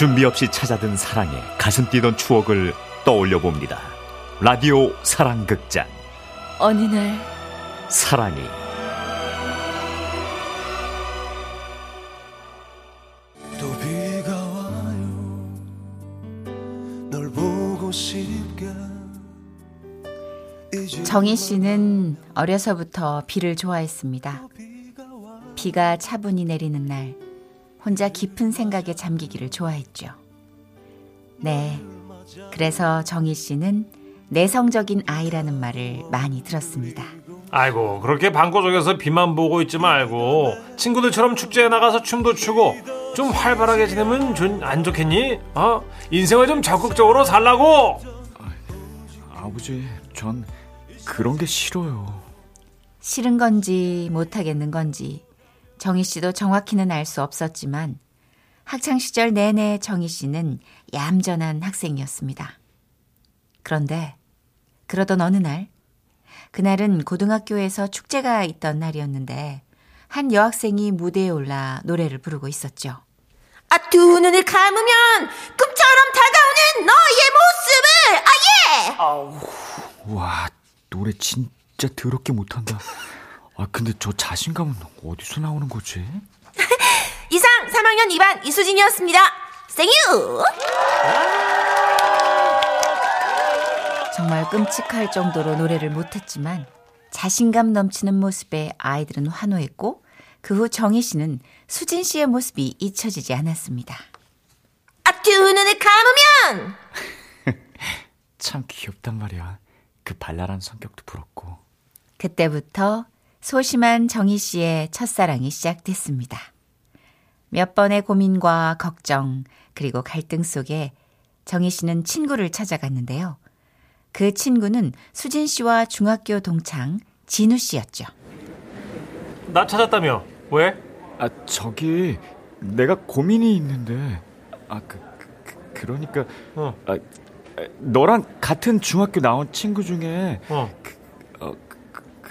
준비 0.00 0.24
없이 0.24 0.48
찾아든 0.50 0.96
사랑에 0.96 1.30
가슴 1.58 1.86
뛰던 1.90 2.16
추억을 2.16 2.72
떠올려 3.04 3.38
봅니다. 3.38 3.80
라디오 4.40 4.94
사랑극장. 5.02 5.86
어느 6.58 6.80
날 6.84 7.20
사랑이 7.90 8.40
또 13.60 13.76
비가 13.78 14.34
와요 14.34 15.58
널 17.10 17.30
보고 17.30 17.92
싶게 17.92 18.68
정희 21.04 21.36
씨는 21.36 22.16
어려서부터 22.34 23.24
비를 23.26 23.54
좋아했습니다. 23.54 24.48
비가 25.56 25.98
차분히 25.98 26.46
내리는 26.46 26.86
날 26.86 27.14
혼자 27.84 28.08
깊은 28.08 28.52
생각에 28.52 28.94
잠기기를 28.94 29.50
좋아했죠. 29.50 30.08
네. 31.38 31.80
그래서 32.52 33.02
정희 33.02 33.34
씨는 33.34 33.86
내성적인 34.28 35.02
아이라는 35.06 35.58
말을 35.58 36.04
많이 36.10 36.42
들었습니다. 36.44 37.02
아이고 37.50 38.00
그렇게 38.00 38.30
방구석에서 38.30 38.96
비만 38.96 39.34
보고 39.34 39.60
있지 39.62 39.78
말고 39.78 40.54
친구들처럼 40.76 41.34
축제에 41.34 41.68
나가서 41.68 42.02
춤도 42.02 42.34
추고 42.34 42.76
좀 43.16 43.30
활발하게 43.30 43.88
지내면 43.88 44.36
좀안 44.36 44.84
좋겠니? 44.84 45.40
어? 45.56 45.82
인생을 46.12 46.46
좀 46.46 46.62
적극적으로 46.62 47.24
살라고 47.24 48.00
아버지, 49.34 49.84
전 50.14 50.44
그런 51.04 51.36
게 51.36 51.46
싫어요. 51.46 52.20
싫은 53.00 53.38
건지 53.38 54.08
못 54.12 54.36
하겠는 54.36 54.70
건지 54.70 55.24
정희 55.80 56.04
씨도 56.04 56.32
정확히는 56.32 56.90
알 56.92 57.06
수 57.06 57.22
없었지만 57.22 57.98
학창 58.64 58.98
시절 58.98 59.32
내내 59.32 59.78
정희 59.78 60.08
씨는 60.08 60.60
얌전한 60.92 61.62
학생이었습니다. 61.62 62.58
그런데 63.62 64.14
그러던 64.86 65.22
어느 65.22 65.38
날 65.38 65.68
그날은 66.52 67.02
고등학교에서 67.04 67.86
축제가 67.88 68.44
있던 68.44 68.78
날이었는데 68.78 69.62
한 70.08 70.32
여학생이 70.32 70.92
무대에 70.92 71.30
올라 71.30 71.80
노래를 71.84 72.18
부르고 72.18 72.46
있었죠. 72.46 73.02
아, 73.70 73.78
두 73.88 73.98
눈을 74.20 74.44
감으면 74.44 75.28
꿈처럼 75.56 76.12
다가오는 76.12 76.86
너의 76.86 77.20
모습을! 77.38 78.16
아, 78.26 78.30
예! 80.08 80.12
와, 80.12 80.48
노래 80.90 81.12
진짜 81.12 81.88
더럽게 81.96 82.32
못한다. 82.32 82.78
아, 83.60 83.66
근데 83.70 83.92
저 83.98 84.10
자신감은 84.10 84.74
어디서 85.04 85.42
나오는 85.42 85.68
거지? 85.68 86.00
이상 87.30 87.50
3학년 87.66 88.08
2반 88.10 88.42
이수진이었습니다. 88.46 89.18
생유! 89.68 90.42
정말 94.16 94.48
끔찍할 94.48 95.10
정도로 95.12 95.56
노래를 95.56 95.90
못했지만 95.90 96.64
자신감 97.10 97.74
넘치는 97.74 98.14
모습에 98.18 98.72
아이들은 98.78 99.26
환호했고 99.26 100.02
그 100.40 100.54
후 100.56 100.70
정희 100.70 101.02
씨는 101.02 101.40
수진 101.68 102.02
씨의 102.02 102.28
모습이 102.28 102.76
잊혀지지 102.78 103.34
않았습니다. 103.34 103.94
아, 105.04 105.20
두 105.20 105.30
눈을 105.32 105.78
감으면! 105.78 106.74
참 108.38 108.64
귀엽단 108.68 109.18
말이야. 109.18 109.58
그 110.02 110.14
발랄한 110.14 110.60
성격도 110.60 111.04
부럽고. 111.04 111.58
그때부터 112.16 113.04
소심한 113.40 114.06
정희 114.06 114.36
씨의 114.36 114.90
첫사랑이 114.90 115.50
시작됐습니다. 115.50 116.38
몇 117.48 117.74
번의 117.74 118.02
고민과 118.02 118.76
걱정, 118.78 119.44
그리고 119.74 120.02
갈등 120.02 120.42
속에 120.42 120.92
정희 121.46 121.70
씨는 121.70 122.04
친구를 122.04 122.50
찾아갔는데요. 122.50 123.38
그 124.12 124.34
친구는 124.34 124.92
수진 125.12 125.46
씨와 125.46 125.86
중학교 125.86 126.40
동창 126.40 127.00
진우 127.26 127.56
씨였죠. 127.56 128.04
나 129.48 129.66
찾았다며 129.66 130.24
왜? 130.50 130.76
아, 131.18 131.28
저기 131.46 132.18
내가 132.60 132.94
고민이 132.94 133.56
있는데. 133.56 134.20
아, 134.68 134.80
그, 134.86 135.00
그 135.44 135.54
그러니까 135.74 136.24
어. 136.54 136.74
아, 136.86 136.92
아, 137.56 137.66
너랑 137.78 138.24
같은 138.40 138.80
중학교 138.80 139.20
나온 139.20 139.50
친구 139.50 139.82
중에 139.82 140.40
어. 140.48 140.54
어, 140.54 140.70
그, 140.82 140.99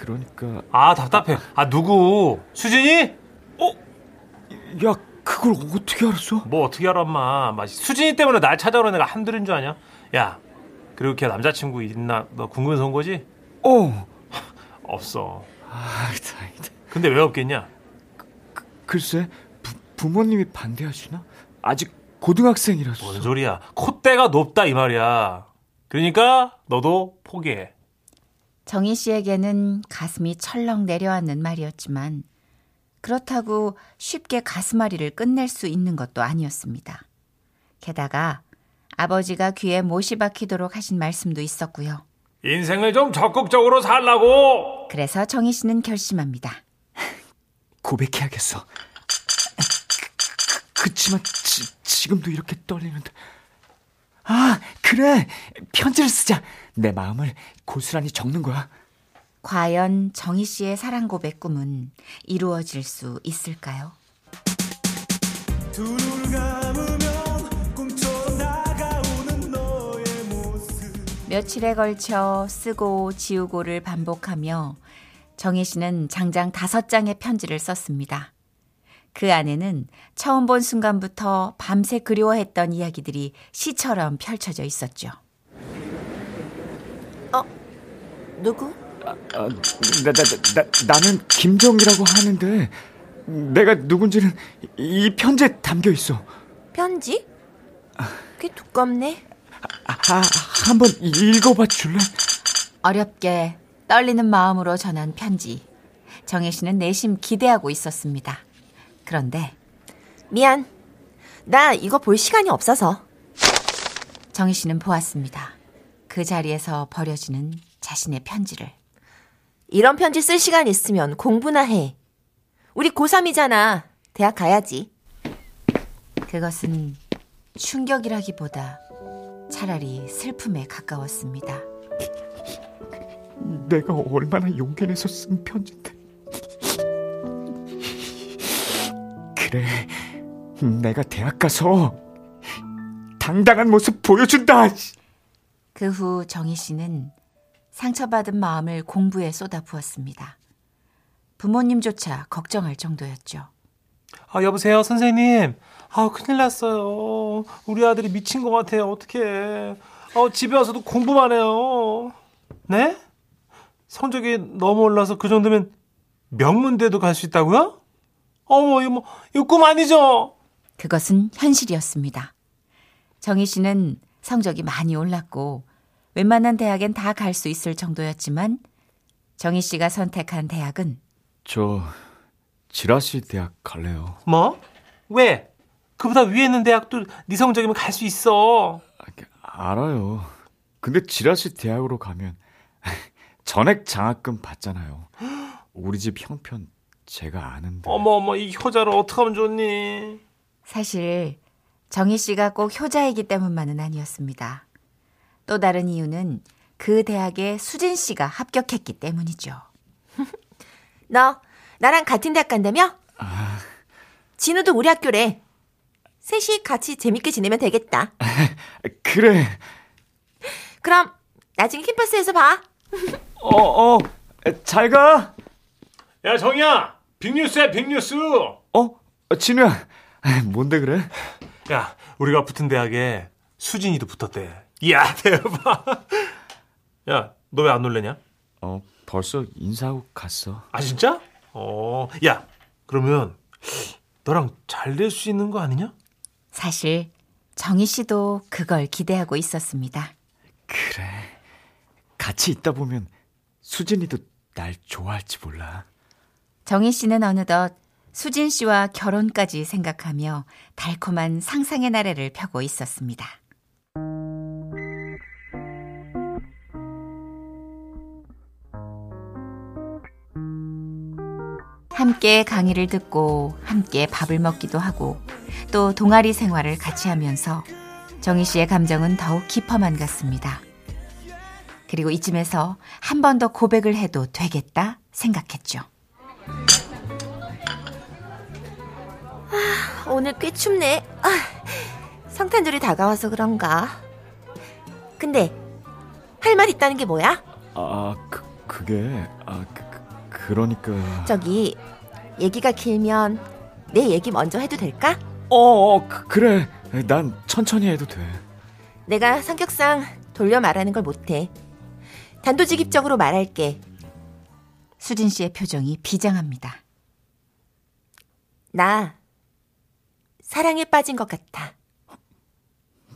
그, 0.00 0.06
그러니까 0.06 0.62
아 0.72 0.94
답답해 0.94 1.38
아 1.54 1.68
누구? 1.68 2.40
수진이? 2.54 3.20
야, 4.84 4.94
그걸 5.24 5.54
어떻게 5.74 6.06
알았어? 6.06 6.44
뭐 6.46 6.64
어떻게 6.64 6.88
알아 6.88 7.02
엄마 7.02 7.52
마 7.52 7.66
수진이 7.66 8.16
때문에 8.16 8.40
날 8.40 8.56
찾아오는 8.56 8.94
애가 8.94 9.04
한둘인 9.04 9.44
줄 9.44 9.54
아냐? 9.54 9.76
야 10.14 10.38
그리고 10.96 11.14
걔 11.16 11.26
남자친구 11.28 11.82
있나 11.82 12.26
너 12.32 12.46
궁금해서 12.48 12.86
온 12.86 12.92
거지? 12.92 13.26
어. 13.62 14.06
없어 14.84 15.44
아, 15.70 16.10
다행이다. 16.36 16.64
근데 16.90 17.08
왜 17.08 17.20
없겠냐? 17.20 17.68
글쎄, 18.86 19.28
부, 19.62 19.72
부모님이 19.96 20.46
반대하시나? 20.46 21.22
아직 21.62 21.92
고등학생이라서. 22.20 23.04
뭔 23.04 23.22
소리야 23.22 23.60
콧대가 23.74 24.28
높다 24.28 24.66
이 24.66 24.74
말이야 24.74 25.46
그러니까 25.88 26.56
너도 26.66 27.14
포기해 27.24 27.72
정희 28.70 28.94
씨에게는 28.94 29.82
가슴이 29.88 30.36
철렁 30.36 30.86
내려앉는 30.86 31.42
말이었지만 31.42 32.22
그렇다고 33.00 33.76
쉽게 33.98 34.42
가슴앓이를 34.42 35.10
끝낼 35.10 35.48
수 35.48 35.66
있는 35.66 35.96
것도 35.96 36.22
아니었습니다. 36.22 37.02
게다가 37.80 38.42
아버지가 38.96 39.50
귀에 39.50 39.82
못이 39.82 40.14
박히도록 40.20 40.76
하신 40.76 41.00
말씀도 41.00 41.40
있었고요. 41.40 42.06
인생을 42.44 42.92
좀 42.92 43.12
적극적으로 43.12 43.80
살라고 43.80 44.86
그래서 44.86 45.24
정희 45.24 45.50
씨는 45.50 45.82
결심합니다. 45.82 46.62
고백해야겠어. 47.82 48.64
그, 50.74 50.84
그치만 50.84 51.20
지, 51.24 51.64
지금도 51.82 52.30
이렇게 52.30 52.54
떨리는데. 52.68 53.10
아, 54.22 54.60
그래. 54.90 55.28
편지를 55.72 56.10
쓰자. 56.10 56.42
내 56.74 56.90
마음을 56.90 57.32
고스란히 57.64 58.10
적는 58.10 58.42
거야. 58.42 58.68
과연 59.40 60.10
정희 60.12 60.44
씨의 60.44 60.76
사랑 60.76 61.06
고백 61.06 61.38
꿈은 61.38 61.92
이루어질 62.24 62.82
수 62.82 63.20
있을까요? 63.22 63.92
두 65.70 65.84
눈을 65.84 66.32
감으면 66.32 67.74
꿈처럼 67.76 68.36
다가오는 68.36 69.50
너의 69.52 70.04
모습 70.28 70.92
며칠에 71.28 71.74
걸쳐 71.74 72.48
쓰고 72.50 73.12
지우고를 73.12 73.82
반복하며 73.82 74.74
정희 75.36 75.64
씨는 75.64 76.08
장장 76.08 76.50
다섯 76.50 76.88
장의 76.88 77.14
편지를 77.20 77.60
썼습니다. 77.60 78.32
그 79.12 79.32
안에는 79.32 79.86
처음 80.14 80.46
본 80.46 80.60
순간부터 80.60 81.54
밤새 81.58 81.98
그리워했던 81.98 82.72
이야기들이 82.72 83.32
시처럼 83.52 84.16
펼쳐져 84.18 84.64
있었죠. 84.64 85.10
누구? 88.42 88.72
아, 89.04 89.14
나, 89.32 89.48
나, 90.12 90.12
나, 90.12 90.22
나, 90.54 90.94
나는 90.94 91.20
김정이라고 91.28 92.04
하는데, 92.04 92.70
내가 93.26 93.74
누군지는 93.74 94.34
이 94.76 95.14
편지에 95.14 95.56
담겨 95.60 95.90
있어. 95.90 96.24
편지? 96.72 97.26
꽤 98.38 98.48
두껍네. 98.48 99.22
아, 99.86 99.92
아, 99.92 100.22
한번 100.66 100.90
읽어봐 101.00 101.66
줄래? 101.66 101.98
어렵게 102.82 103.56
떨리는 103.88 104.24
마음으로 104.24 104.76
전한 104.76 105.12
편지. 105.14 105.62
정혜 106.24 106.50
씨는 106.50 106.78
내심 106.78 107.18
기대하고 107.20 107.70
있었습니다. 107.70 108.38
그런데 109.10 109.52
미안. 110.28 110.64
나 111.44 111.72
이거 111.72 111.98
볼 111.98 112.16
시간이 112.16 112.48
없어서. 112.48 113.02
정희 114.30 114.52
씨는 114.52 114.78
보았습니다. 114.78 115.50
그 116.06 116.24
자리에서 116.24 116.86
버려지는 116.92 117.54
자신의 117.80 118.20
편지를. 118.20 118.70
이런 119.66 119.96
편지 119.96 120.22
쓸 120.22 120.38
시간 120.38 120.68
있으면 120.68 121.16
공부나 121.16 121.62
해. 121.62 121.96
우리 122.72 122.90
고3이잖아. 122.90 123.82
대학 124.14 124.36
가야지. 124.36 124.92
그것은 126.28 126.94
충격이라기보다 127.58 128.78
차라리 129.50 130.06
슬픔에 130.08 130.66
가까웠습니다. 130.66 131.60
내가 133.68 133.92
얼마나 133.92 134.56
용기 134.56 134.86
내서 134.86 135.08
쓴 135.08 135.42
편지인데. 135.42 135.89
그래, 139.50 139.64
내가 140.80 141.02
대학 141.02 141.38
가서 141.38 141.94
당당한 143.18 143.70
모습 143.70 144.02
보여준다. 144.02 144.68
그 145.72 145.86
후 145.88 146.24
정희 146.26 146.54
씨는 146.54 147.10
상처받은 147.70 148.36
마음을 148.38 148.82
공부에 148.82 149.32
쏟아 149.32 149.60
부었습니다. 149.62 150.36
부모님조차 151.38 152.26
걱정할 152.28 152.76
정도였죠. 152.76 153.46
아, 154.32 154.42
여보세요, 154.42 154.82
선생님. 154.82 155.54
아, 155.92 156.10
큰일 156.12 156.38
났어요. 156.38 157.44
우리 157.66 157.84
아들이 157.86 158.10
미친 158.10 158.42
것 158.42 158.50
같아요. 158.50 158.90
어떡해. 158.90 159.76
어, 160.16 160.30
집에 160.30 160.56
와서도 160.56 160.82
공부만 160.82 161.32
해요. 161.32 162.12
네? 162.68 162.96
성적이 163.88 164.38
너무 164.58 164.82
올라서 164.82 165.16
그 165.16 165.28
정도면 165.28 165.72
명문대도 166.28 166.98
갈 166.98 167.14
수 167.14 167.26
있다고요? 167.26 167.79
어머, 168.50 168.82
이거 168.82 168.90
뭐, 168.90 169.04
이거 169.34 169.44
꿈 169.44 169.62
아니죠? 169.64 170.36
그것은 170.76 171.30
현실이었습니다. 171.34 172.34
정희 173.20 173.46
씨는 173.46 174.00
성적이 174.22 174.62
많이 174.64 174.96
올랐고 174.96 175.62
웬만한 176.14 176.56
대학엔 176.56 176.92
다 176.94 177.12
갈 177.12 177.32
수 177.32 177.48
있을 177.48 177.74
정도였지만 177.76 178.58
정희 179.36 179.60
씨가 179.60 179.88
선택한 179.88 180.48
대학은 180.48 181.00
저 181.44 181.82
지라시 182.70 183.20
대학 183.20 183.52
갈래요. 183.62 184.18
뭐? 184.26 184.60
왜? 185.08 185.48
그보다 185.96 186.22
위에 186.22 186.44
있는 186.44 186.62
대학도 186.64 187.04
네 187.26 187.36
성적이면 187.36 187.74
갈 187.74 187.92
수 187.92 188.04
있어. 188.04 188.80
아, 188.98 189.04
그, 189.14 189.24
알아요. 189.42 190.24
근데 190.80 191.02
지라시 191.02 191.54
대학으로 191.54 191.98
가면 191.98 192.36
전액 193.44 193.84
장학금 193.86 194.40
받잖아요. 194.40 195.08
우리 195.72 195.98
집 195.98 196.18
형편 196.18 196.66
제가 197.10 197.54
아는데. 197.54 197.90
어머, 197.90 198.10
어머, 198.12 198.36
이 198.36 198.54
효자를 198.54 198.92
어떻게 198.92 199.20
하면 199.20 199.34
좋니? 199.34 200.20
사실 200.64 201.40
정희 201.88 202.16
씨가 202.16 202.52
꼭 202.52 202.80
효자이기 202.80 203.24
때문만은 203.24 203.80
아니었습니다. 203.80 204.64
또 205.44 205.58
다른 205.58 205.88
이유는 205.88 206.44
그 206.76 207.02
대학에 207.02 207.58
수진 207.58 207.96
씨가 207.96 208.26
합격했기 208.26 208.92
때문이죠. 208.92 209.60
너 211.08 211.40
나랑 211.80 212.04
같은 212.04 212.32
대학 212.32 212.46
간다며? 212.46 212.94
진우도 214.36 214.72
우리 214.76 214.86
학교래. 214.86 215.42
셋이 216.20 216.62
같이 216.62 216.94
재밌게 216.94 217.32
지내면 217.32 217.58
되겠다. 217.58 218.12
그래. 219.02 219.58
그럼 220.80 221.10
나중에 221.56 221.82
캠퍼스에서 221.82 222.32
봐. 222.32 222.62
어, 223.42 223.96
어. 223.96 223.98
잘 224.62 224.88
가. 224.88 225.34
야, 226.24 226.36
정이야! 226.36 226.99
빅뉴스야, 227.24 227.70
빅뉴스! 227.70 228.14
어? 228.72 229.00
진우야. 229.38 229.86
뭔데 230.46 230.80
그래? 230.80 231.06
야, 231.70 231.94
우리가 232.18 232.44
붙은 232.46 232.66
대학에 232.68 233.28
수진이도 233.58 234.06
붙었대. 234.06 234.50
이야, 234.80 235.14
대박! 235.22 236.08
야, 237.10 237.34
너 237.50 237.62
왜 237.64 237.70
안 237.70 237.82
놀래냐? 237.82 238.16
어, 238.62 238.82
벌써 239.04 239.44
인사하고 239.54 240.06
갔어. 240.14 240.66
아, 240.72 240.80
진짜? 240.80 241.20
어, 241.52 242.08
야, 242.24 242.46
그러면 242.86 243.36
너랑 244.24 244.56
잘 244.66 244.96
될 244.96 245.10
수 245.10 245.28
있는 245.28 245.50
거 245.50 245.60
아니냐? 245.60 245.92
사실 246.50 247.10
정희 247.54 247.84
씨도 247.84 248.42
그걸 248.48 248.86
기대하고 248.86 249.36
있었습니다. 249.36 250.14
그래. 250.66 251.04
같이 252.16 252.50
있다 252.50 252.72
보면 252.72 253.08
수진이도 253.60 254.16
날 254.54 254.74
좋아할지 254.86 255.38
몰라. 255.42 255.84
정희 256.70 256.92
씨는 256.92 257.24
어느덧 257.24 257.74
수진 258.12 258.48
씨와 258.48 258.86
결혼까지 258.92 259.64
생각하며 259.64 260.44
달콤한 260.76 261.40
상상의 261.40 261.90
나래를 261.90 262.30
펴고 262.32 262.62
있었습니다. 262.62 263.26
함께 271.90 272.44
강의를 272.44 272.86
듣고 272.86 273.58
함께 273.64 274.06
밥을 274.06 274.38
먹기도 274.38 274.78
하고 274.78 275.20
또 275.72 275.92
동아리 275.92 276.32
생활을 276.32 276.78
같이 276.78 277.08
하면서 277.08 277.64
정희 278.20 278.44
씨의 278.44 278.68
감정은 278.68 279.16
더욱 279.16 279.42
깊어만 279.48 279.96
갔습니다. 279.98 280.60
그리고 281.88 282.12
이쯤에서 282.12 282.76
한 283.00 283.22
번 283.22 283.40
더 283.40 283.48
고백을 283.48 283.96
해도 283.96 284.26
되겠다 284.26 285.00
생각했죠. 285.10 285.80
오늘 290.10 290.32
꽤 290.38 290.50
춥네. 290.50 291.04
아, 291.22 291.28
성탄절이 292.28 292.80
다가와서 292.80 293.30
그런가. 293.30 293.88
근데 295.18 295.54
할 296.40 296.56
말 296.56 296.68
있다는 296.70 296.96
게 296.96 297.04
뭐야? 297.04 297.42
아, 297.74 298.16
그, 298.30 298.42
그게, 298.66 299.26
아, 299.46 299.64
그, 299.72 299.82
그, 299.90 300.46
그러니까. 300.48 300.92
저기 301.26 301.76
얘기가 302.40 302.72
길면 302.72 303.38
내 303.92 304.08
얘기 304.08 304.30
먼저 304.30 304.58
해도 304.58 304.76
될까? 304.76 305.18
어, 305.48 305.56
어 305.96 306.08
그, 306.08 306.26
그래. 306.26 306.68
난 307.06 307.34
천천히 307.46 307.86
해도 307.88 308.04
돼. 308.06 308.20
내가 309.06 309.40
성격상 309.42 310.04
돌려 310.34 310.60
말하는 310.60 310.92
걸 310.92 311.02
못해. 311.04 311.50
단도직입적으로 312.42 313.16
말할게. 313.16 313.80
수진 314.98 315.28
씨의 315.28 315.52
표정이 315.52 315.98
비장합니다. 316.02 316.74
나 318.72 319.14
사랑에 320.50 320.84
빠진 320.84 321.14
것 321.14 321.28
같아. 321.28 321.74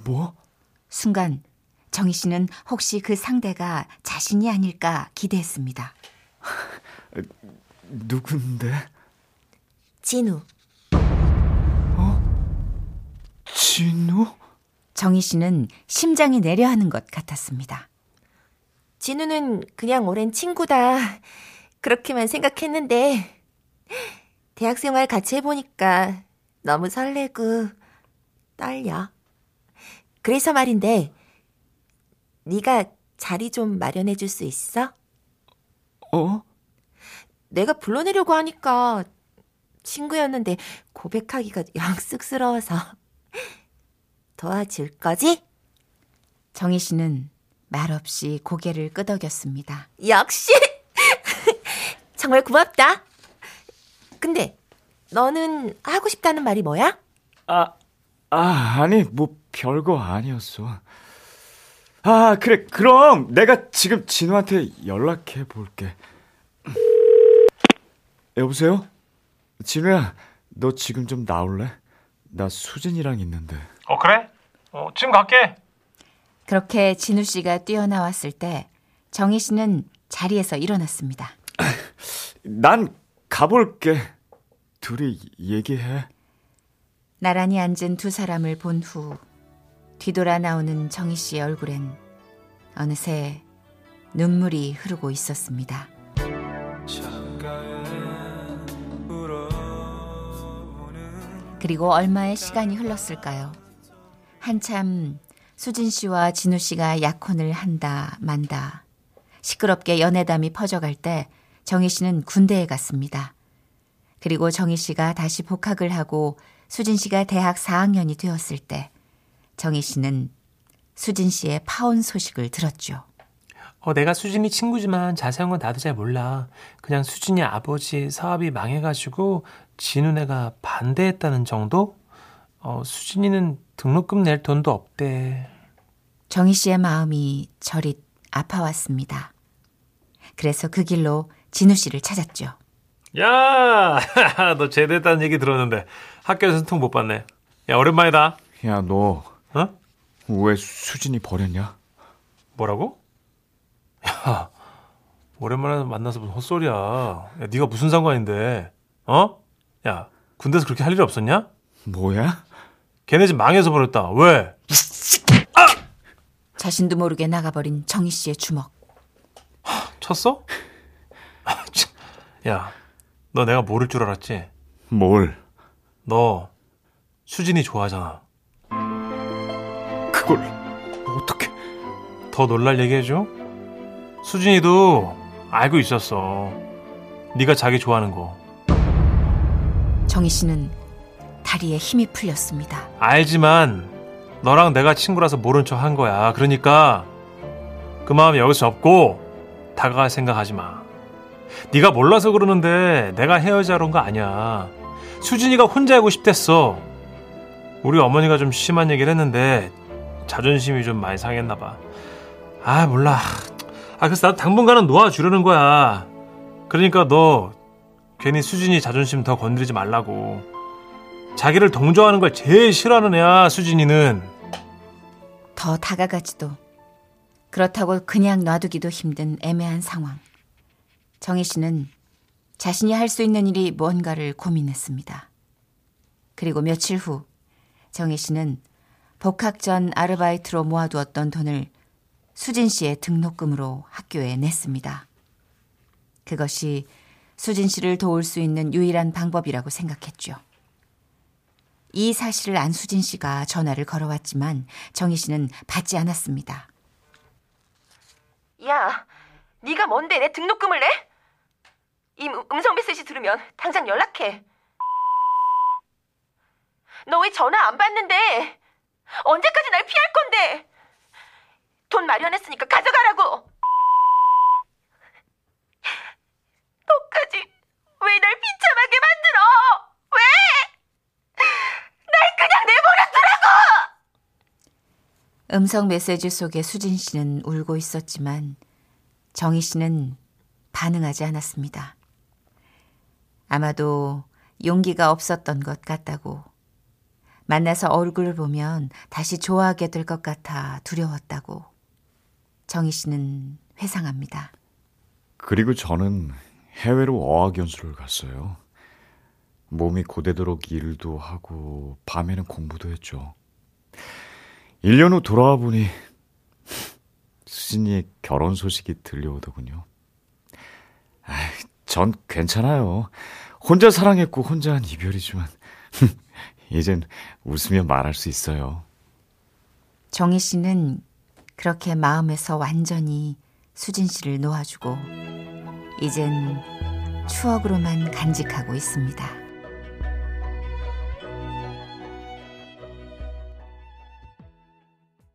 뭐? 0.05 0.37
순간 0.89 1.43
정희 1.91 2.13
씨는 2.13 2.47
혹시 2.71 3.01
그 3.01 3.17
상대가 3.17 3.89
자신이 4.05 4.49
아닐까 4.49 5.11
기대했습니다. 5.17 5.95
누군데? 7.91 8.73
진우. 10.01 10.43
진우? 13.53 14.33
정희 14.95 15.21
씨는 15.21 15.67
심장이 15.89 16.39
내려하는 16.39 16.89
것 16.89 17.05
같았습니다. 17.11 17.89
진우는 19.01 19.65
그냥 19.75 20.07
오랜 20.07 20.31
친구다. 20.31 21.19
그렇게만 21.81 22.29
생각했는데 22.29 23.43
대학 24.55 24.79
생활 24.79 25.09
같이 25.09 25.35
해보니까 25.35 26.23
너무 26.65 26.89
설레고 26.89 27.69
떨려. 28.57 29.11
그래서 30.23 30.53
말인데 30.55 31.13
네가 32.45 32.87
자리 33.19 33.51
좀 33.51 33.79
마련해 33.79 34.15
줄 34.17 34.29
수 34.29 34.45
있어? 34.45 34.95
어? 36.13 36.43
내가 37.49 37.75
불러내려고 37.75 38.33
하니까 38.33 39.05
친구였는데 39.83 40.57
고백하기가 40.95 41.65
영 41.77 41.95
쑥스러워서 41.95 42.75
도와줄 44.39 44.91
거지? 44.99 45.45
정희 46.55 46.79
씨는 46.79 47.29
말없이 47.69 48.41
고개를 48.43 48.95
끄덕였습니다. 48.95 49.89
역시 50.07 50.53
정말 52.17 52.43
고맙다. 52.43 53.05
근데 54.19 54.57
너는 55.15 55.79
하고 55.85 56.09
싶다는 56.09 56.43
말이 56.43 56.61
뭐야? 56.63 56.99
아, 57.47 57.73
아, 58.31 58.77
아니, 58.81 59.05
뭐, 59.05 59.37
별거 59.53 59.99
아니었어. 59.99 60.81
아, 62.03 62.37
그래, 62.41 62.65
그럼 62.67 63.33
내가 63.33 63.71
지금 63.71 64.05
진우한테 64.07 64.69
연락해 64.85 65.45
볼게. 65.49 65.95
여보세요? 68.37 68.87
진우야, 69.65 70.15
너 70.49 70.73
지금 70.75 71.07
좀 71.07 71.25
나올래? 71.25 71.71
나 72.25 72.49
수진이랑 72.49 73.21
있는데. 73.21 73.57
어, 73.87 73.97
그래? 73.99 74.29
어, 74.73 74.89
지금 74.97 75.13
갈게. 75.13 75.55
그렇게 76.47 76.95
진우 76.95 77.23
씨가 77.23 77.59
뛰어나왔을 77.59 78.33
때 78.33 78.69
정희 79.13 79.39
씨는 79.39 79.85
자리에서 80.09 80.57
일어났습니다. 80.57 81.31
난 82.43 82.95
가볼게. 83.29 84.14
둘이 84.85 85.19
얘기해. 85.41 86.07
나란히 87.19 87.59
앉은 87.59 87.97
두 87.97 88.11
사람을 88.11 88.59
본 88.59 88.83
후 88.83 89.17
뒤돌아 89.99 90.39
나오는 90.39 90.91
정희 90.91 91.17
씨의 91.17 91.41
얼굴엔 91.41 91.97
어느새 92.77 93.41
눈물이 94.13 94.75
흐르고 94.75 95.11
있었습니다. 95.11 95.89
그리고 101.61 101.91
얼마의 101.91 102.37
시간이 102.37 102.77
흘렀을까요? 102.77 103.53
한참 104.39 105.19
수진 105.57 105.89
씨와 105.89 106.33
진우 106.33 106.59
씨가 106.59 107.01
약혼을 107.01 107.53
한다 107.53 108.19
만다 108.21 108.85
시끄럽게 109.41 109.99
연애담이 110.01 110.51
퍼져갈 110.51 110.95
때 110.95 111.27
정희 111.65 111.89
씨는 111.89 112.25
군대에 112.25 112.67
갔습니다. 112.67 113.33
그리고 114.25 114.51
정희 114.51 114.79
씨가 114.79 115.13
다시 115.13 115.43
복학을 115.43 115.91
하고 115.91 116.39
수진 116.67 116.97
씨가 116.97 117.25
대학 117.25 117.57
4학년이 117.57 118.17
되었을 118.17 118.57
때 118.57 118.91
정희 119.59 119.83
씨는 119.83 120.31
수진 120.95 121.29
씨의 121.29 121.61
파혼 121.67 122.01
소식을 122.01 122.49
들었죠. 122.49 123.03
어, 123.81 123.93
내가 123.93 124.15
수진이 124.15 124.49
친구지만 124.49 125.15
자세한 125.15 125.51
건 125.51 125.59
나도 125.61 125.79
잘 125.79 125.93
몰라. 125.93 126.49
그냥 126.81 127.03
수진이 127.03 127.43
아버지 127.43 128.11
사업이 128.11 128.51
망해가지고 128.51 129.45
진우네가 129.77 130.55
반대했다는 130.63 131.45
정도? 131.45 131.95
어, 132.61 132.81
수진이는 132.83 133.59
등록금 133.77 134.23
낼 134.23 134.43
돈도 134.43 134.71
없대. 134.71 135.51
정희 136.31 136.55
씨의 136.55 136.79
마음이 136.79 137.51
저릿 137.61 138.03
아파왔습니다. 138.31 139.35
그래서 140.35 140.69
그 140.69 140.83
길로 140.83 141.31
진우 141.51 141.75
씨를 141.75 142.01
찾았죠. 142.01 142.64
야, 143.19 144.01
너 144.59 144.69
제대했다는 144.69 145.23
얘기 145.23 145.39
들었는데 145.39 145.87
학교에서 146.25 146.65
통못 146.65 146.91
받네. 146.91 147.25
야, 147.69 147.77
오랜만이다. 147.77 148.37
야, 148.67 148.81
너왜 148.81 149.23
어? 149.55 150.57
수진이 150.57 151.21
버렸냐? 151.21 151.77
뭐라고? 152.55 152.99
야, 154.07 154.51
오랜만에 155.39 155.85
만나서 155.85 156.19
무슨 156.21 156.35
헛소리야. 156.35 156.73
야, 156.73 157.31
네가 157.51 157.67
무슨 157.67 157.89
상관인데? 157.89 158.73
어? 159.07 159.43
야, 159.87 160.09
군대에서 160.37 160.65
그렇게 160.67 160.83
할 160.83 160.93
일이 160.93 161.03
없었냐? 161.03 161.49
뭐야? 161.85 162.45
걔네 163.07 163.27
집 163.27 163.37
망해서 163.37 163.71
버렸다. 163.71 164.11
왜? 164.11 164.55
자신도 166.57 166.97
모르게 166.97 167.27
나가버린 167.27 167.85
정희 167.87 168.11
씨의 168.11 168.37
주먹. 168.37 168.73
쳤어? 170.01 170.45
아, 171.45 171.65
참. 171.73 171.93
야, 172.49 172.73
너 173.35 173.45
내가 173.45 173.63
모를 173.63 173.89
줄 173.89 174.05
알았지? 174.05 174.45
뭘? 174.91 175.37
너 176.05 176.51
수진이 177.25 177.65
좋아하잖아. 177.65 178.21
그걸 180.13 180.39
어떻게? 181.19 181.51
더 182.33 182.47
놀랄 182.47 182.79
얘기해줘? 182.79 183.27
수진이도 184.25 185.17
알고 185.51 185.79
있었어. 185.81 186.53
네가 187.35 187.57
자기 187.57 187.81
좋아하는 187.81 188.13
거. 188.13 188.37
정희 190.07 190.29
씨는 190.29 190.71
다리에 191.43 191.77
힘이 191.77 192.07
풀렸습니다. 192.07 192.89
알지만 193.01 193.91
너랑 194.43 194.75
내가 194.75 194.95
친구라서 194.95 195.37
모른 195.39 195.65
척 195.65 195.83
한 195.83 195.97
거야. 195.97 196.33
그러니까 196.35 197.05
그 198.05 198.13
마음 198.13 198.37
여기서 198.37 198.61
접고 198.71 199.21
다가갈 199.75 200.09
생각하지 200.09 200.53
마. 200.53 200.84
네가 201.73 201.91
몰라서 201.91 202.31
그러는데 202.31 203.13
내가 203.17 203.35
헤어지러 203.35 203.85
온거 203.85 203.99
아니야. 203.99 204.69
수진이가 205.21 205.65
혼자 205.65 205.97
하고 205.97 206.11
싶댔어. 206.11 206.79
우리 207.83 207.99
어머니가 207.99 208.39
좀 208.39 208.53
심한 208.53 208.91
얘기를 208.91 209.11
했는데 209.11 209.71
자존심이 210.27 210.85
좀 210.85 210.97
많이 210.97 211.19
상했나 211.19 211.57
봐. 211.57 211.77
아 212.65 212.87
몰라. 212.87 213.19
아 213.99 214.09
그래서 214.09 214.29
나도 214.29 214.37
당분간은 214.39 214.87
놓아주려는 214.87 215.43
거야. 215.43 216.07
그러니까 216.69 217.07
너 217.07 217.53
괜히 218.19 218.43
수진이 218.43 218.81
자존심 218.81 219.23
더 219.23 219.37
건드리지 219.37 219.73
말라고. 219.73 220.43
자기를 221.37 221.71
동정하는 221.71 222.21
걸 222.21 222.33
제일 222.33 222.73
싫어하는 222.73 223.15
애야 223.15 223.49
수진이는. 223.49 224.23
더 225.55 225.77
다가가지도 225.77 226.51
그렇다고 227.51 228.01
그냥 228.05 228.45
놔두기도 228.45 228.89
힘든 228.89 229.37
애매한 229.43 229.81
상황. 229.81 230.19
정희 231.25 231.43
씨는 231.43 231.89
자신이 232.59 232.93
할 232.93 233.09
수 233.09 233.23
있는 233.23 233.47
일이 233.47 233.71
뭔가를 233.71 234.35
고민했습니다. 234.35 235.31
그리고 236.35 236.61
며칠 236.61 236.99
후 236.99 237.25
정희 237.93 238.19
씨는 238.19 238.61
복학 239.21 239.59
전 239.59 239.91
아르바이트로 239.97 240.65
모아두었던 240.65 241.31
돈을 241.31 241.71
수진 242.35 242.69
씨의 242.69 242.97
등록금으로 243.01 243.85
학교에 243.89 244.37
냈습니다. 244.37 245.07
그것이 246.27 246.87
수진 247.39 247.69
씨를 247.69 247.97
도울 247.97 248.23
수 248.23 248.39
있는 248.39 248.75
유일한 248.75 249.15
방법이라고 249.15 249.71
생각했죠. 249.71 250.35
이 251.95 252.13
사실을 252.13 252.59
안 252.59 252.71
수진 252.71 253.01
씨가 253.01 253.47
전화를 253.47 253.87
걸어왔지만 253.87 254.67
정희 254.93 255.17
씨는 255.17 255.49
받지 255.67 255.97
않았습니다. 255.97 256.69
야, 258.67 259.07
네가 259.63 259.87
뭔데 259.87 260.19
내 260.19 260.31
등록금을 260.31 260.81
내? 260.81 261.14
이 262.17 262.29
음- 262.29 262.45
음성 262.53 262.75
메시지 262.75 263.05
들으면 263.05 263.41
당장 263.57 263.87
연락해. 263.89 264.45
너 267.07 267.19
왜 267.21 267.31
전화 267.31 267.67
안 267.69 267.77
받는데? 267.77 268.61
언제까지 269.25 269.71
날 269.71 269.85
피할 269.85 270.13
건데? 270.13 270.71
돈 271.89 272.07
마련했으니까 272.07 272.67
가져가라고. 272.67 273.51
너까지 276.87 277.37
왜 278.01 278.19
날 278.21 278.41
비참하게 278.41 279.01
만들어? 279.01 279.41
왜? 280.13 280.21
날 282.07 282.37
그냥 282.37 282.67
내버려두라고! 282.67 283.95
음성 285.55 285.89
메시지 285.89 286.31
속에 286.31 286.63
수진 286.63 286.97
씨는 286.97 287.43
울고 287.45 287.77
있었지만 287.77 288.57
정희 289.33 289.61
씨는 289.61 290.17
반응하지 290.73 291.25
않았습니다. 291.25 291.97
아마도 293.55 294.25
용기가 294.65 295.13
없었던 295.13 295.61
것 295.61 295.81
같다고 295.81 296.43
만나서 297.47 297.87
얼굴을 297.89 298.35
보면 298.35 298.89
다시 299.11 299.39
좋아하게 299.39 299.89
될 299.89 300.05
것 300.05 300.23
같아 300.23 300.81
두려웠다고 300.83 301.65
정희 302.67 302.91
씨는 302.91 303.59
회상합니다. 303.81 304.51
그리고 305.37 305.73
저는 305.75 306.33
해외로 306.83 307.23
어학 307.23 307.57
연수를 307.59 307.93
갔어요. 307.93 308.57
몸이 309.69 310.03
고되도록 310.03 310.73
일도 310.73 311.19
하고 311.19 311.99
밤에는 312.07 312.45
공부도 312.45 312.91
했죠. 312.91 313.35
1년 314.83 315.13
후 315.13 315.23
돌아와 315.23 315.57
보니 315.57 315.87
수진이의 317.47 318.09
결혼 318.23 318.55
소식이 318.57 319.03
들려오더군요. 319.05 319.85
아, 321.27 321.33
전 321.87 322.13
괜찮아요. 322.29 323.09
혼자 323.67 323.91
사랑했고 323.91 324.43
혼자 324.43 324.75
한 324.75 324.85
이별이지만 324.85 325.47
이젠 326.71 327.03
웃으며 327.45 327.85
말할 327.85 328.13
수 328.15 328.29
있어요. 328.29 328.83
정희 330.11 330.39
씨는 330.39 331.01
그렇게 331.57 331.95
마음에서 331.95 332.57
완전히 332.57 333.37
수진 333.75 334.07
씨를 334.07 334.41
놓아주고 334.41 334.97
이젠 336.03 336.61
추억으로만 337.29 338.11
간직하고 338.11 338.75
있습니다. 338.75 339.44